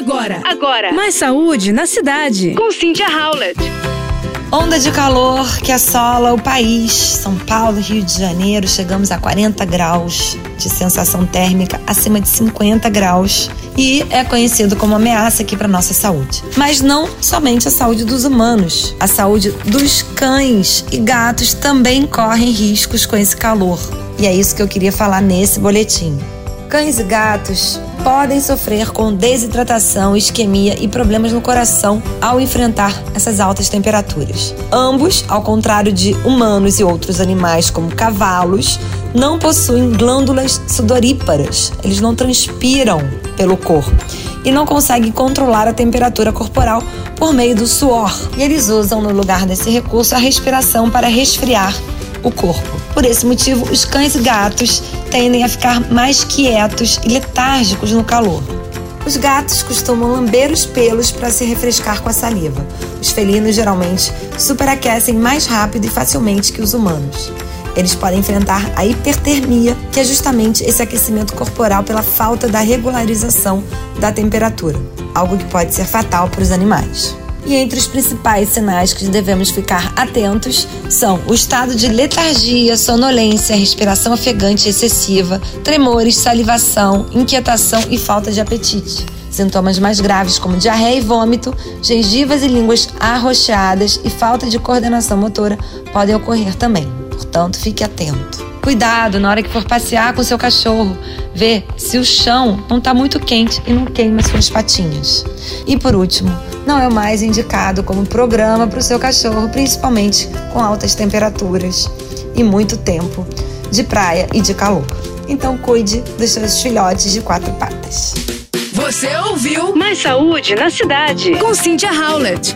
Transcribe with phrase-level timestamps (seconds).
[0.00, 0.92] Agora, agora.
[0.94, 2.54] Mais saúde na cidade.
[2.54, 3.60] Com Cynthia Howlett.
[4.50, 6.90] Onda de calor que assola o país.
[6.90, 12.88] São Paulo, Rio de Janeiro, chegamos a 40 graus de sensação térmica acima de 50
[12.88, 16.42] graus e é conhecido como ameaça aqui para nossa saúde.
[16.56, 22.50] Mas não somente a saúde dos humanos, a saúde dos cães e gatos também correm
[22.50, 23.78] riscos com esse calor.
[24.18, 26.18] E é isso que eu queria falar nesse boletim.
[26.70, 33.40] Cães e gatos podem sofrer com desidratação, isquemia e problemas no coração ao enfrentar essas
[33.40, 34.54] altas temperaturas.
[34.70, 38.78] Ambos, ao contrário de humanos e outros animais como cavalos,
[39.12, 41.72] não possuem glândulas sudoríparas.
[41.82, 43.00] Eles não transpiram
[43.36, 43.90] pelo corpo
[44.44, 46.84] e não conseguem controlar a temperatura corporal
[47.16, 48.16] por meio do suor.
[48.38, 51.74] E eles usam no lugar desse recurso a respiração para resfriar
[52.22, 52.80] o corpo.
[52.92, 58.04] Por esse motivo, os cães e gatos tendem a ficar mais quietos e letárgicos no
[58.04, 58.42] calor.
[59.06, 62.64] Os gatos costumam lamber os pelos para se refrescar com a saliva.
[63.00, 67.32] Os felinos geralmente superaquecem mais rápido e facilmente que os humanos.
[67.76, 73.62] Eles podem enfrentar a hipertermia, que é justamente esse aquecimento corporal pela falta da regularização
[73.98, 74.78] da temperatura,
[75.14, 77.16] algo que pode ser fatal para os animais.
[77.46, 83.56] E entre os principais sinais que devemos ficar atentos são o estado de letargia, sonolência,
[83.56, 89.06] respiração ofegante excessiva, tremores, salivação, inquietação e falta de apetite.
[89.30, 95.16] Sintomas mais graves como diarreia e vômito, gengivas e línguas arroxeadas e falta de coordenação
[95.16, 95.56] motora
[95.92, 96.86] podem ocorrer também.
[97.10, 98.50] Portanto, fique atento.
[98.60, 100.96] Cuidado na hora que for passear com seu cachorro.
[101.34, 105.24] Vê se o chão não está muito quente e não queima suas patinhas.
[105.66, 106.30] E por último,
[106.70, 111.90] não é o mais indicado como programa para o seu cachorro, principalmente com altas temperaturas
[112.36, 113.26] e muito tempo
[113.72, 114.86] de praia e de calor.
[115.26, 118.14] Então cuide dos seus filhotes de quatro patas.
[118.72, 122.54] Você ouviu Mais Saúde na Cidade com Cynthia Howlett.